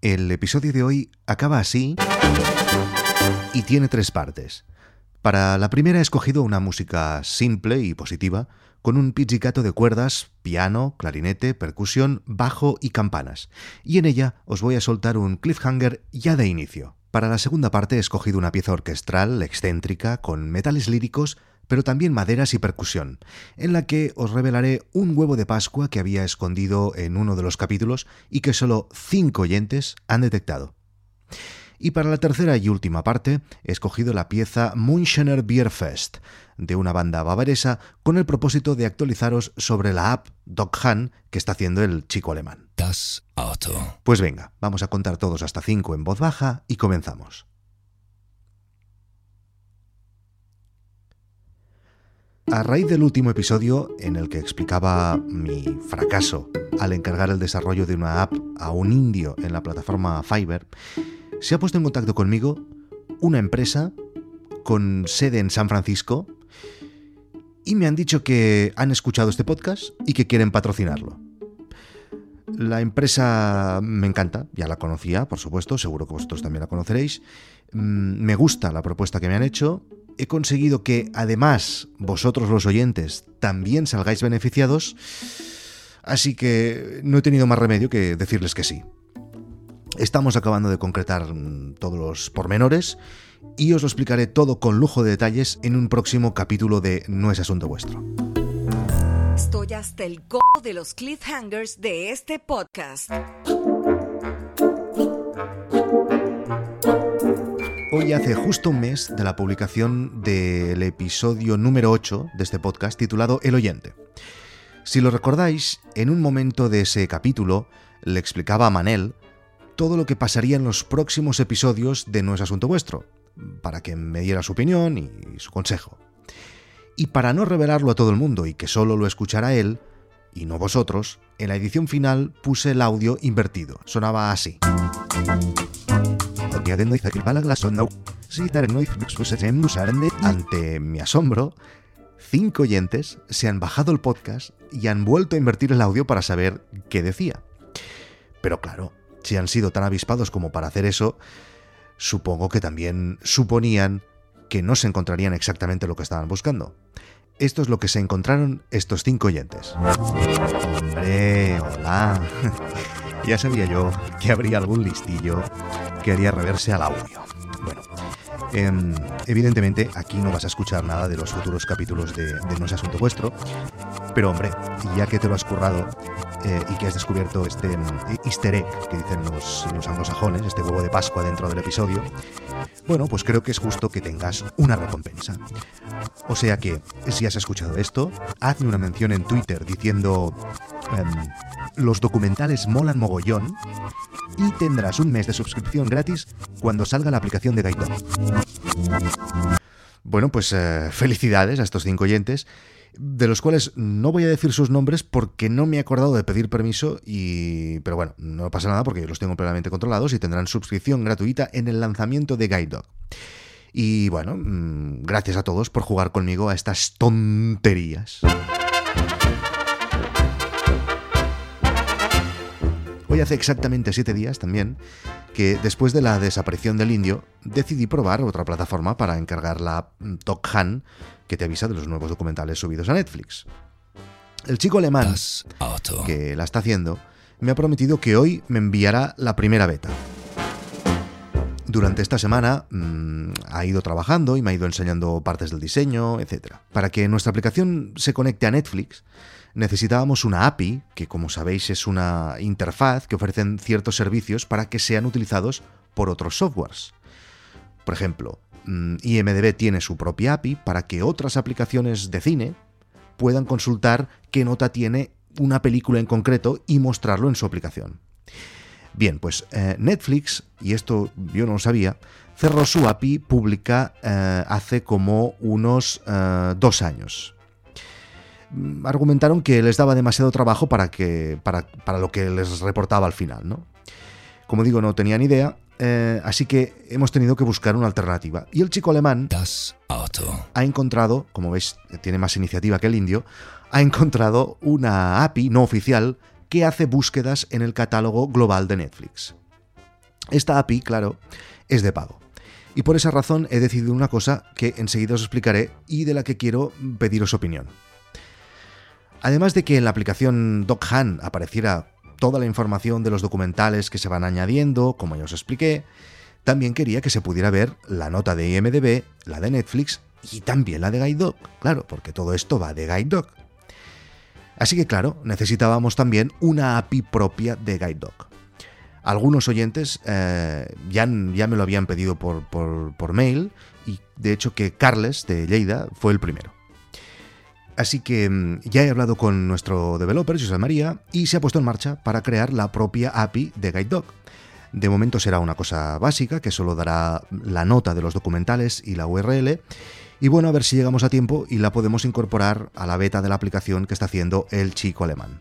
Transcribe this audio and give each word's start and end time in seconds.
El 0.00 0.30
episodio 0.30 0.72
de 0.72 0.84
hoy 0.84 1.10
acaba 1.26 1.58
así 1.58 1.96
y 3.52 3.62
tiene 3.62 3.88
tres 3.88 4.12
partes. 4.12 4.64
Para 5.22 5.58
la 5.58 5.70
primera 5.70 5.98
he 5.98 6.02
escogido 6.02 6.44
una 6.44 6.60
música 6.60 7.24
simple 7.24 7.80
y 7.80 7.94
positiva, 7.94 8.46
con 8.80 8.96
un 8.96 9.12
pizzicato 9.12 9.64
de 9.64 9.72
cuerdas, 9.72 10.30
piano, 10.42 10.94
clarinete, 10.98 11.52
percusión, 11.52 12.22
bajo 12.26 12.76
y 12.80 12.90
campanas. 12.90 13.50
Y 13.82 13.98
en 13.98 14.04
ella 14.04 14.36
os 14.44 14.62
voy 14.62 14.76
a 14.76 14.80
soltar 14.80 15.18
un 15.18 15.36
cliffhanger 15.36 16.04
ya 16.12 16.36
de 16.36 16.46
inicio. 16.46 16.94
Para 17.10 17.28
la 17.28 17.38
segunda 17.38 17.72
parte 17.72 17.96
he 17.96 17.98
escogido 17.98 18.38
una 18.38 18.52
pieza 18.52 18.74
orquestral 18.74 19.42
excéntrica 19.42 20.18
con 20.18 20.48
metales 20.48 20.88
líricos 20.88 21.38
pero 21.68 21.84
también 21.84 22.12
maderas 22.12 22.54
y 22.54 22.58
percusión, 22.58 23.20
en 23.56 23.72
la 23.72 23.86
que 23.86 24.12
os 24.16 24.32
revelaré 24.32 24.82
un 24.92 25.16
huevo 25.16 25.36
de 25.36 25.46
Pascua 25.46 25.88
que 25.88 26.00
había 26.00 26.24
escondido 26.24 26.92
en 26.96 27.16
uno 27.16 27.36
de 27.36 27.42
los 27.42 27.56
capítulos 27.56 28.06
y 28.28 28.40
que 28.40 28.52
solo 28.52 28.88
cinco 28.92 29.42
oyentes 29.42 29.94
han 30.08 30.22
detectado. 30.22 30.74
Y 31.78 31.92
para 31.92 32.10
la 32.10 32.16
tercera 32.16 32.56
y 32.56 32.68
última 32.68 33.04
parte 33.04 33.40
he 33.62 33.70
escogido 33.70 34.12
la 34.12 34.28
pieza 34.28 34.72
Münchener 34.74 35.44
Bierfest 35.44 36.18
de 36.56 36.74
una 36.74 36.92
banda 36.92 37.22
bavaresa 37.22 37.78
con 38.02 38.18
el 38.18 38.26
propósito 38.26 38.74
de 38.74 38.84
actualizaros 38.84 39.52
sobre 39.56 39.92
la 39.92 40.12
app 40.12 40.28
Dog 40.44 40.72
Han 40.82 41.12
que 41.30 41.38
está 41.38 41.52
haciendo 41.52 41.84
el 41.84 42.06
chico 42.08 42.32
alemán. 42.32 42.68
Das 42.76 43.22
Auto. 43.36 43.98
Pues 44.02 44.20
venga, 44.20 44.52
vamos 44.60 44.82
a 44.82 44.88
contar 44.88 45.16
todos 45.18 45.42
hasta 45.42 45.62
cinco 45.62 45.94
en 45.94 46.02
voz 46.02 46.18
baja 46.18 46.64
y 46.66 46.76
comenzamos. 46.76 47.47
A 52.50 52.62
raíz 52.62 52.88
del 52.88 53.02
último 53.02 53.30
episodio 53.30 53.94
en 53.98 54.16
el 54.16 54.30
que 54.30 54.38
explicaba 54.38 55.18
mi 55.18 55.64
fracaso 55.86 56.48
al 56.80 56.94
encargar 56.94 57.28
el 57.28 57.38
desarrollo 57.38 57.84
de 57.84 57.94
una 57.94 58.22
app 58.22 58.32
a 58.58 58.70
un 58.70 58.90
indio 58.90 59.36
en 59.38 59.52
la 59.52 59.62
plataforma 59.62 60.22
Fiverr, 60.22 60.66
se 61.40 61.54
ha 61.54 61.58
puesto 61.58 61.76
en 61.76 61.84
contacto 61.84 62.14
conmigo 62.14 62.56
una 63.20 63.38
empresa 63.38 63.92
con 64.64 65.04
sede 65.06 65.40
en 65.40 65.50
San 65.50 65.68
Francisco 65.68 66.26
y 67.66 67.74
me 67.74 67.86
han 67.86 67.94
dicho 67.94 68.24
que 68.24 68.72
han 68.76 68.90
escuchado 68.90 69.28
este 69.28 69.44
podcast 69.44 69.90
y 70.06 70.14
que 70.14 70.26
quieren 70.26 70.50
patrocinarlo. 70.50 71.20
La 72.46 72.80
empresa 72.80 73.80
me 73.82 74.06
encanta, 74.06 74.46
ya 74.54 74.66
la 74.66 74.76
conocía, 74.76 75.28
por 75.28 75.38
supuesto, 75.38 75.76
seguro 75.76 76.06
que 76.06 76.14
vosotros 76.14 76.40
también 76.40 76.62
la 76.62 76.66
conoceréis. 76.66 77.20
Mm, 77.72 78.22
me 78.22 78.34
gusta 78.36 78.72
la 78.72 78.80
propuesta 78.80 79.20
que 79.20 79.28
me 79.28 79.34
han 79.34 79.42
hecho 79.42 79.82
he 80.18 80.26
conseguido 80.26 80.82
que 80.82 81.10
además 81.14 81.88
vosotros 81.98 82.50
los 82.50 82.66
oyentes 82.66 83.24
también 83.40 83.86
salgáis 83.86 84.22
beneficiados, 84.22 84.96
así 86.02 86.34
que 86.34 87.00
no 87.04 87.18
he 87.18 87.22
tenido 87.22 87.46
más 87.46 87.58
remedio 87.58 87.88
que 87.88 88.16
decirles 88.16 88.54
que 88.54 88.64
sí. 88.64 88.82
Estamos 89.96 90.36
acabando 90.36 90.68
de 90.68 90.78
concretar 90.78 91.32
mm, 91.32 91.74
todos 91.74 91.98
los 91.98 92.30
pormenores 92.30 92.98
y 93.56 93.72
os 93.72 93.82
lo 93.82 93.88
explicaré 93.88 94.26
todo 94.26 94.60
con 94.60 94.78
lujo 94.78 95.02
de 95.02 95.10
detalles 95.10 95.58
en 95.62 95.76
un 95.76 95.88
próximo 95.88 96.34
capítulo 96.34 96.80
de 96.80 97.04
No 97.08 97.32
es 97.32 97.40
asunto 97.40 97.68
vuestro. 97.68 98.04
Estoy 99.34 99.72
hasta 99.72 100.04
el 100.04 100.22
co 100.22 100.40
de 100.62 100.74
los 100.74 100.94
cliffhangers 100.94 101.80
de 101.80 102.10
este 102.10 102.38
podcast. 102.40 103.10
Hoy 107.90 108.12
hace 108.12 108.34
justo 108.34 108.68
un 108.68 108.80
mes 108.80 109.14
de 109.16 109.24
la 109.24 109.34
publicación 109.34 110.20
del 110.20 110.82
episodio 110.82 111.56
número 111.56 111.90
8 111.90 112.32
de 112.36 112.44
este 112.44 112.58
podcast 112.58 112.98
titulado 112.98 113.40
El 113.42 113.54
oyente. 113.54 113.94
Si 114.84 115.00
lo 115.00 115.10
recordáis, 115.10 115.80
en 115.94 116.10
un 116.10 116.20
momento 116.20 116.68
de 116.68 116.82
ese 116.82 117.08
capítulo 117.08 117.66
le 118.02 118.20
explicaba 118.20 118.66
a 118.66 118.70
Manel 118.70 119.14
todo 119.74 119.96
lo 119.96 120.04
que 120.04 120.16
pasaría 120.16 120.56
en 120.56 120.64
los 120.64 120.84
próximos 120.84 121.40
episodios 121.40 122.04
de 122.12 122.22
No 122.22 122.34
es 122.34 122.42
Asunto 122.42 122.68
Vuestro, 122.68 123.06
para 123.62 123.80
que 123.80 123.96
me 123.96 124.20
diera 124.20 124.42
su 124.42 124.52
opinión 124.52 124.98
y 124.98 125.38
su 125.38 125.50
consejo. 125.50 125.96
Y 126.94 127.06
para 127.06 127.32
no 127.32 127.46
revelarlo 127.46 127.90
a 127.90 127.94
todo 127.94 128.10
el 128.10 128.16
mundo 128.16 128.44
y 128.44 128.52
que 128.52 128.66
solo 128.66 128.98
lo 128.98 129.06
escuchara 129.06 129.54
él, 129.54 129.78
y 130.34 130.44
no 130.44 130.58
vosotros, 130.58 131.20
en 131.38 131.48
la 131.48 131.56
edición 131.56 131.88
final 131.88 132.34
puse 132.42 132.72
el 132.72 132.82
audio 132.82 133.16
invertido. 133.22 133.80
Sonaba 133.86 134.30
así. 134.30 134.58
Ante 140.22 140.80
mi 140.80 141.00
asombro, 141.00 141.54
cinco 142.18 142.62
oyentes 142.62 143.18
se 143.28 143.48
han 143.48 143.60
bajado 143.60 143.92
el 143.92 144.00
podcast 144.00 144.50
y 144.72 144.88
han 144.88 145.04
vuelto 145.04 145.36
a 145.36 145.38
invertir 145.38 145.72
el 145.72 145.80
audio 145.80 146.06
para 146.06 146.22
saber 146.22 146.64
qué 146.88 147.02
decía. 147.02 147.40
Pero 148.40 148.60
claro, 148.60 148.92
si 149.22 149.36
han 149.36 149.48
sido 149.48 149.70
tan 149.70 149.84
avispados 149.84 150.30
como 150.30 150.52
para 150.52 150.66
hacer 150.66 150.84
eso, 150.84 151.18
supongo 151.96 152.48
que 152.48 152.60
también 152.60 153.18
suponían 153.22 154.02
que 154.48 154.62
no 154.62 154.76
se 154.76 154.86
encontrarían 154.86 155.34
exactamente 155.34 155.86
lo 155.86 155.96
que 155.96 156.02
estaban 156.02 156.28
buscando. 156.28 156.74
Esto 157.38 157.62
es 157.62 157.68
lo 157.68 157.78
que 157.78 157.88
se 157.88 158.00
encontraron 158.00 158.62
estos 158.70 159.04
cinco 159.04 159.28
oyentes. 159.28 159.74
Hombre, 159.76 161.60
hola. 161.60 162.20
Ya 163.26 163.36
sabía 163.36 163.66
yo 163.66 163.90
que 164.20 164.32
habría 164.32 164.56
algún 164.56 164.84
listillo 164.84 165.42
que 166.08 166.12
haría 166.14 166.30
reverse 166.30 166.72
al 166.72 166.80
audio. 166.80 167.20
Bueno, 167.62 167.82
em, 168.54 168.94
evidentemente 169.26 169.90
aquí 169.94 170.16
no 170.16 170.32
vas 170.32 170.44
a 170.44 170.46
escuchar 170.46 170.82
nada 170.82 171.06
de 171.06 171.18
los 171.18 171.34
futuros 171.34 171.66
capítulos 171.66 172.16
de, 172.16 172.32
No 172.58 172.64
es 172.64 172.72
Asunto 172.72 172.96
Vuestro, 172.96 173.30
pero 174.14 174.30
hombre, 174.30 174.50
ya 174.96 175.06
que 175.06 175.18
te 175.18 175.28
lo 175.28 175.34
has 175.34 175.44
currado 175.44 175.86
eh, 176.46 176.62
y 176.70 176.78
que 176.78 176.86
has 176.86 176.94
descubierto 176.94 177.44
este 177.44 177.74
em, 177.74 177.82
easter 178.24 178.54
egg 178.54 178.66
que 178.88 178.96
dicen 178.96 179.22
los, 179.22 179.66
los 179.74 179.86
anglosajones, 179.86 180.46
este 180.46 180.62
huevo 180.62 180.80
de 180.80 180.88
Pascua 180.88 181.22
dentro 181.22 181.46
del 181.46 181.58
episodio, 181.58 182.02
bueno, 182.86 183.06
pues 183.06 183.22
creo 183.22 183.42
que 183.42 183.50
es 183.50 183.58
justo 183.58 183.90
que 183.90 184.00
tengas 184.00 184.46
una 184.56 184.76
recompensa. 184.76 185.36
O 186.26 186.36
sea 186.36 186.56
que, 186.56 186.80
si 187.08 187.26
has 187.26 187.36
escuchado 187.36 187.76
esto, 187.76 188.10
hazme 188.40 188.68
una 188.68 188.78
mención 188.78 189.12
en 189.12 189.24
Twitter 189.24 189.66
diciendo... 189.66 190.34
Em, 190.96 191.28
los 191.78 192.00
documentales 192.00 192.66
molan 192.66 192.98
mogollón 192.98 193.54
y 194.38 194.50
tendrás 194.52 195.00
un 195.00 195.12
mes 195.12 195.26
de 195.26 195.32
suscripción 195.32 195.88
gratis 195.88 196.28
cuando 196.60 196.84
salga 196.84 197.10
la 197.10 197.16
aplicación 197.16 197.54
de 197.54 197.62
Gaito. 197.62 197.86
Bueno, 200.04 200.30
pues 200.30 200.52
eh, 200.52 200.88
felicidades 200.90 201.60
a 201.60 201.64
estos 201.64 201.82
cinco 201.82 202.04
oyentes, 202.04 202.46
de 202.96 203.28
los 203.28 203.42
cuales 203.42 203.72
no 203.76 204.12
voy 204.12 204.24
a 204.24 204.28
decir 204.28 204.52
sus 204.52 204.70
nombres 204.70 205.02
porque 205.02 205.48
no 205.48 205.66
me 205.66 205.76
he 205.76 205.80
acordado 205.80 206.14
de 206.14 206.24
pedir 206.24 206.48
permiso 206.48 207.00
y... 207.04 207.80
Pero 207.80 207.96
bueno, 207.96 208.14
no 208.16 208.50
pasa 208.50 208.68
nada 208.68 208.84
porque 208.84 209.06
los 209.06 209.18
tengo 209.18 209.36
plenamente 209.36 209.70
controlados 209.70 210.12
y 210.12 210.18
tendrán 210.18 210.46
suscripción 210.46 211.04
gratuita 211.04 211.48
en 211.52 211.68
el 211.68 211.80
lanzamiento 211.80 212.36
de 212.36 212.48
Guide 212.48 212.66
Dog. 212.66 212.84
Y 213.72 214.08
bueno, 214.08 214.36
mm, 214.36 215.02
gracias 215.02 215.36
a 215.36 215.42
todos 215.42 215.68
por 215.68 215.82
jugar 215.82 216.10
conmigo 216.12 216.48
a 216.48 216.54
estas 216.54 216.94
tonterías. 216.96 218.20
Hoy 223.10 223.20
hace 223.22 223.34
exactamente 223.34 223.92
siete 223.94 224.12
días 224.12 224.38
también 224.38 224.76
que 225.34 225.58
después 225.62 225.94
de 225.94 226.02
la 226.02 226.18
desaparición 226.18 226.76
del 226.76 226.90
indio 226.90 227.24
decidí 227.42 227.86
probar 227.86 228.20
otra 228.20 228.44
plataforma 228.44 228.98
para 228.98 229.16
encargar 229.16 229.62
la 229.62 229.88
Talk 230.24 230.54
Han 230.54 230.84
que 231.26 231.38
te 231.38 231.46
avisa 231.46 231.68
de 231.68 231.74
los 231.74 231.88
nuevos 231.88 232.10
documentales 232.10 232.58
subidos 232.58 232.88
a 232.90 232.94
Netflix. 232.94 233.46
El 234.46 234.58
chico 234.58 234.78
alemán 234.78 235.14
que 236.06 236.36
la 236.36 236.44
está 236.44 236.58
haciendo 236.58 236.98
me 237.40 237.52
ha 237.52 237.54
prometido 237.54 237.98
que 237.98 238.16
hoy 238.16 238.42
me 238.48 238.58
enviará 238.58 239.14
la 239.16 239.36
primera 239.36 239.66
beta. 239.66 239.88
Durante 241.68 242.00
esta 242.00 242.16
semana 242.16 242.64
mm, 242.70 243.32
ha 243.50 243.66
ido 243.66 243.82
trabajando 243.82 244.38
y 244.38 244.42
me 244.42 244.50
ha 244.50 244.54
ido 244.54 244.64
enseñando 244.64 245.20
partes 245.20 245.50
del 245.50 245.60
diseño, 245.60 246.18
etc. 246.18 246.54
Para 246.72 246.88
que 246.88 247.06
nuestra 247.08 247.28
aplicación 247.28 247.92
se 247.96 248.14
conecte 248.14 248.46
a 248.46 248.50
Netflix, 248.50 249.04
necesitábamos 249.52 250.24
una 250.24 250.46
API, 250.46 250.82
que 250.94 251.06
como 251.06 251.28
sabéis 251.28 251.68
es 251.68 251.86
una 251.86 252.36
interfaz 252.40 253.06
que 253.06 253.16
ofrecen 253.16 253.58
ciertos 253.58 253.96
servicios 253.96 254.46
para 254.46 254.70
que 254.70 254.78
sean 254.78 255.04
utilizados 255.04 255.62
por 255.92 256.08
otros 256.08 256.38
softwares. 256.38 256.94
Por 257.84 257.92
ejemplo, 257.92 258.40
mm, 258.64 258.96
IMDB 259.02 259.54
tiene 259.54 259.82
su 259.82 259.98
propia 259.98 260.32
API 260.32 260.56
para 260.56 260.86
que 260.86 261.02
otras 261.02 261.36
aplicaciones 261.36 262.10
de 262.10 262.20
cine 262.22 262.54
puedan 263.18 263.44
consultar 263.44 264.08
qué 264.30 264.42
nota 264.46 264.70
tiene 264.70 265.10
una 265.38 265.60
película 265.60 266.00
en 266.00 266.06
concreto 266.06 266.62
y 266.66 266.78
mostrarlo 266.78 267.28
en 267.28 267.34
su 267.34 267.44
aplicación. 267.44 268.00
Bien, 268.98 269.20
pues 269.20 269.46
eh, 269.52 269.76
Netflix, 269.78 270.42
y 270.60 270.72
esto 270.72 271.10
yo 271.32 271.46
no 271.46 271.52
lo 271.52 271.58
sabía, 271.60 271.96
cerró 272.36 272.66
su 272.66 272.88
API 272.88 273.20
pública 273.20 273.94
eh, 274.02 274.44
hace 274.48 274.82
como 274.82 275.34
unos 275.38 276.02
eh, 276.04 276.54
dos 276.58 276.82
años. 276.82 277.36
Mm, 278.50 278.84
argumentaron 278.84 279.40
que 279.40 279.62
les 279.62 279.76
daba 279.76 279.94
demasiado 279.94 280.32
trabajo 280.32 280.68
para, 280.68 280.90
que, 280.90 281.38
para, 281.44 281.98
lo 281.98 282.10
que 282.10 282.28
les 282.28 282.58
reportaba 282.58 283.06
al 283.06 283.12
final. 283.12 283.48
¿no? 283.48 283.64
Como 284.48 284.64
digo, 284.64 284.82
no 284.82 284.96
tenían 284.96 285.22
idea, 285.22 285.56
así 286.24 286.44
que 286.46 286.74
hemos 286.90 287.12
tenido 287.12 287.36
que 287.36 287.44
buscar 287.44 287.76
una 287.76 287.86
alternativa. 287.86 288.46
Y 288.50 288.62
el 288.62 288.70
chico 288.70 288.90
alemán 288.90 289.28
ha 290.54 290.64
encontrado, 290.64 291.26
como 291.32 291.52
veis, 291.52 291.76
tiene 292.00 292.18
más 292.18 292.36
iniciativa 292.36 292.80
que 292.80 292.88
el 292.88 292.96
indio, 292.96 293.24
ha 293.70 293.80
encontrado 293.80 294.58
una 294.60 295.22
API 295.22 295.50
no 295.50 295.62
oficial 295.62 296.18
que 296.48 296.64
hace 296.64 296.86
búsquedas 296.86 297.46
en 297.50 297.62
el 297.62 297.74
catálogo 297.74 298.28
global 298.28 298.68
de 298.68 298.76
Netflix. 298.76 299.34
Esta 300.30 300.58
API, 300.58 300.80
claro, 300.80 301.16
es 301.68 301.82
de 301.82 301.92
pago. 301.92 302.20
Y 302.74 302.82
por 302.82 302.96
esa 302.96 303.10
razón 303.10 303.48
he 303.50 303.60
decidido 303.60 303.92
una 303.92 304.08
cosa 304.08 304.44
que 304.54 304.74
enseguida 304.76 305.14
os 305.14 305.22
explicaré 305.22 305.70
y 305.86 306.04
de 306.04 306.14
la 306.14 306.22
que 306.22 306.36
quiero 306.36 306.72
pediros 306.98 307.34
opinión. 307.34 307.66
Además 309.20 309.54
de 309.54 309.64
que 309.64 309.76
en 309.76 309.84
la 309.84 309.90
aplicación 309.90 310.66
DocHan 310.66 311.18
apareciera 311.22 311.90
toda 312.18 312.38
la 312.38 312.46
información 312.46 313.02
de 313.02 313.10
los 313.10 313.22
documentales 313.22 313.90
que 313.90 313.98
se 313.98 314.08
van 314.08 314.24
añadiendo, 314.24 314.94
como 314.94 315.16
ya 315.16 315.24
os 315.24 315.32
expliqué, 315.32 315.84
también 316.44 316.74
quería 316.74 317.00
que 317.00 317.10
se 317.10 317.20
pudiera 317.20 317.50
ver 317.50 317.74
la 317.88 318.10
nota 318.10 318.34
de 318.34 318.50
IMDB, 318.50 319.02
la 319.24 319.40
de 319.40 319.50
Netflix 319.50 320.00
y 320.30 320.40
también 320.40 320.80
la 320.80 320.90
de 320.90 321.00
Guide 321.00 321.18
Dog, 321.18 321.36
claro, 321.60 321.86
porque 321.86 322.12
todo 322.12 322.32
esto 322.32 322.58
va 322.58 322.74
de 322.74 322.86
Guide 322.86 323.04
Dog. 323.04 323.26
Así 324.58 324.76
que 324.76 324.86
claro, 324.86 325.20
necesitábamos 325.24 325.96
también 325.96 326.32
una 326.40 326.78
API 326.78 327.02
propia 327.02 327.56
de 327.56 327.78
Guide 327.78 327.94
Dog. 327.94 328.28
Algunos 329.02 329.48
oyentes 329.48 330.00
eh, 330.04 330.66
ya, 330.90 331.08
ya, 331.34 331.46
me 331.46 331.56
lo 331.56 331.62
habían 331.62 331.86
pedido 331.86 332.16
por, 332.16 332.42
por, 332.44 333.12
mail 333.12 333.52
y 333.86 334.00
de 334.16 334.32
hecho 334.32 334.54
que 334.54 334.72
Carles 334.72 335.24
de 335.26 335.46
Lleida 335.46 335.88
fue 335.94 336.12
el 336.12 336.20
primero. 336.20 336.52
Así 337.76 338.00
que 338.00 338.28
mm, 338.28 338.60
ya 338.64 338.82
he 338.82 338.90
hablado 338.90 339.14
con 339.16 339.46
nuestro 339.46 339.98
developer, 339.98 340.38
José 340.38 340.58
María, 340.58 341.00
y 341.12 341.26
se 341.26 341.36
ha 341.36 341.40
puesto 341.40 341.60
en 341.60 341.64
marcha 341.64 342.02
para 342.02 342.22
crear 342.22 342.52
la 342.52 342.72
propia 342.72 343.10
API 343.10 343.52
de 343.54 343.70
GuideDoc. 343.70 344.04
De 344.72 344.88
momento 344.88 345.20
será 345.20 345.38
una 345.38 345.54
cosa 345.54 345.98
básica 345.98 346.40
que 346.40 346.50
solo 346.50 346.74
dará 346.74 347.22
la 347.30 347.64
nota 347.64 347.94
de 347.94 348.02
los 348.02 348.12
documentales 348.12 348.82
y 348.84 348.96
la 348.96 349.06
URL. 349.06 349.60
Y 350.20 350.28
bueno, 350.28 350.48
a 350.48 350.52
ver 350.52 350.64
si 350.64 350.76
llegamos 350.76 351.04
a 351.04 351.10
tiempo 351.10 351.46
y 351.48 351.58
la 351.58 351.72
podemos 351.72 352.04
incorporar 352.04 352.70
a 352.74 352.86
la 352.86 352.96
beta 352.96 353.22
de 353.22 353.28
la 353.28 353.36
aplicación 353.36 353.86
que 353.86 353.94
está 353.94 354.06
haciendo 354.06 354.46
el 354.50 354.74
chico 354.74 355.04
alemán. 355.04 355.40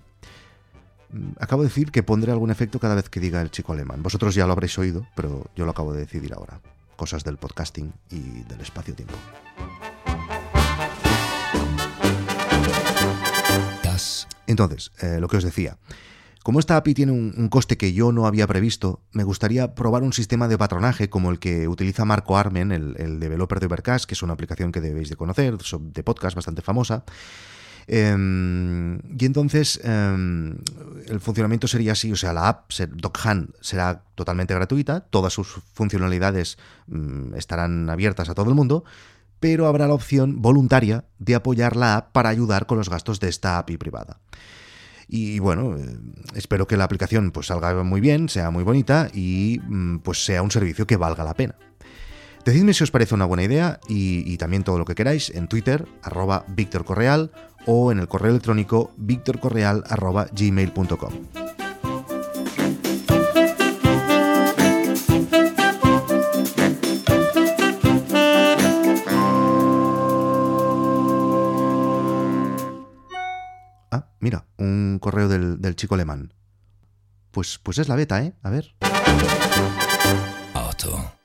Mm, 1.12 1.32
acabo 1.40 1.64
de 1.64 1.70
decir 1.70 1.92
que 1.92 2.04
pondré 2.04 2.32
algún 2.32 2.52
efecto 2.52 2.80
cada 2.80 2.96
vez 2.96 3.10
que 3.10 3.20
diga 3.20 3.42
el 3.42 3.52
chico 3.52 3.74
alemán. 3.74 4.04
Vosotros 4.04 4.36
ya 4.36 4.46
lo 4.46 4.54
habréis 4.54 4.78
oído, 4.78 5.08
pero 5.16 5.46
yo 5.56 5.66
lo 5.66 5.72
acabo 5.72 5.94
de 5.94 6.02
decidir 6.02 6.34
ahora. 6.34 6.62
Cosas 6.96 7.24
del 7.24 7.38
podcasting 7.38 7.94
y 8.12 8.44
del 8.44 8.62
espacio-tiempo. 8.62 9.16
Entonces, 14.48 14.92
eh, 15.02 15.18
lo 15.20 15.28
que 15.28 15.38
os 15.38 15.44
decía. 15.44 15.78
Como 16.48 16.62
esta 16.62 16.78
API 16.78 16.94
tiene 16.94 17.12
un, 17.12 17.50
coste 17.50 17.76
que 17.76 17.92
yo 17.92 18.14
no 18.14 18.26
había 18.26 18.48
previsto, 18.48 19.02
me 19.12 19.26
gustaría 19.26 19.76
probar 19.76 20.02
un 20.02 20.14
sistema 20.14 20.48
de 20.48 20.58
patronaje 20.58 21.10
como 21.10 21.30
el 21.30 21.40
que 21.40 21.68
utiliza 21.68 22.06
Marco 22.06 22.38
Armen, 22.38 22.72
el, 22.72 23.20
developer 23.20 23.60
de 23.60 23.66
Overcast, 23.66 24.06
que 24.06 24.14
es 24.14 24.24
una 24.24 24.32
aplicación 24.32 24.72
que 24.72 24.80
debéis 24.80 25.10
de 25.10 25.18
conocer, 25.18 25.58
de 25.58 26.04
podcast 26.04 26.38
bastante 26.38 26.62
famosa. 26.62 27.04
Em, 27.86 28.98
y 29.20 29.26
entonces 29.26 29.82
em, 29.84 30.56
el 31.08 31.20
funcionamiento 31.20 31.68
sería 31.68 31.92
así, 31.92 32.14
o 32.14 32.16
sea, 32.16 32.32
la 32.32 32.48
app 32.48 32.72
DocHan 32.72 33.50
será 33.60 34.04
totalmente 34.16 34.54
gratuita, 34.54 35.02
todas 35.02 35.34
sus 35.34 35.50
funcionalidades 35.74 36.58
mm, 36.88 37.36
estarán 37.36 37.90
abiertas 37.90 38.30
a 38.30 38.36
todo 38.36 38.48
el 38.48 38.56
mundo, 38.56 38.86
pero 39.42 39.68
habrá 39.68 39.86
la 39.86 39.96
opción 39.96 40.42
voluntaria 40.42 41.04
de 41.20 41.36
apoyar 41.36 41.76
la 41.76 41.98
app 41.98 42.14
para 42.14 42.30
ayudar 42.30 42.68
con 42.68 42.78
los 42.78 42.88
gastos 42.88 43.20
de 43.20 43.28
esta 43.28 43.58
API 43.58 43.76
privada. 43.76 44.22
Y 45.08 45.40
bueno, 45.40 45.78
eh, 45.78 45.98
espero 46.36 46.68
que 46.68 46.78
la 46.78 46.84
aplicación 46.84 47.32
pues 47.32 47.48
salga 47.48 47.84
muy 47.84 48.02
bien, 48.02 48.30
sea 48.30 48.52
muy 48.52 48.64
bonita 48.64 49.10
y 49.14 49.62
mm, 49.68 50.00
pues 50.00 50.26
sea 50.26 50.42
un 50.42 50.52
servicio 50.52 50.86
que 50.86 50.98
valga 50.98 51.24
la 51.24 51.34
pena. 51.34 51.56
Decidme 52.46 52.74
si 52.74 52.84
os 52.84 52.92
parece 52.92 53.14
una 53.14 53.26
buena 53.26 53.44
idea 53.44 53.80
y, 53.90 54.38
también 54.38 54.64
todo 54.64 54.80
lo 54.80 54.86
que 54.86 54.96
queráis 54.96 55.30
en 55.32 55.50
Twitter, 55.50 55.86
arroba 56.02 56.46
Víctor 56.48 56.86
Correal, 56.86 57.32
o 57.66 57.92
en 57.92 58.00
el 58.00 58.08
correo 58.08 58.32
electrónico 58.32 58.94
victorcorreal 58.96 59.84
Mira, 74.20 74.46
un 74.58 74.98
correo 75.00 75.28
del, 75.28 75.62
del 75.62 75.76
chico 75.76 75.96
alemán. 75.96 76.34
Pues, 77.32 77.60
pues 77.62 77.78
es 77.78 77.88
la 77.88 77.96
beta, 77.96 78.24
¿eh? 78.24 78.34
A 78.42 78.50
ver. 78.50 78.76
Auto. 80.54 81.17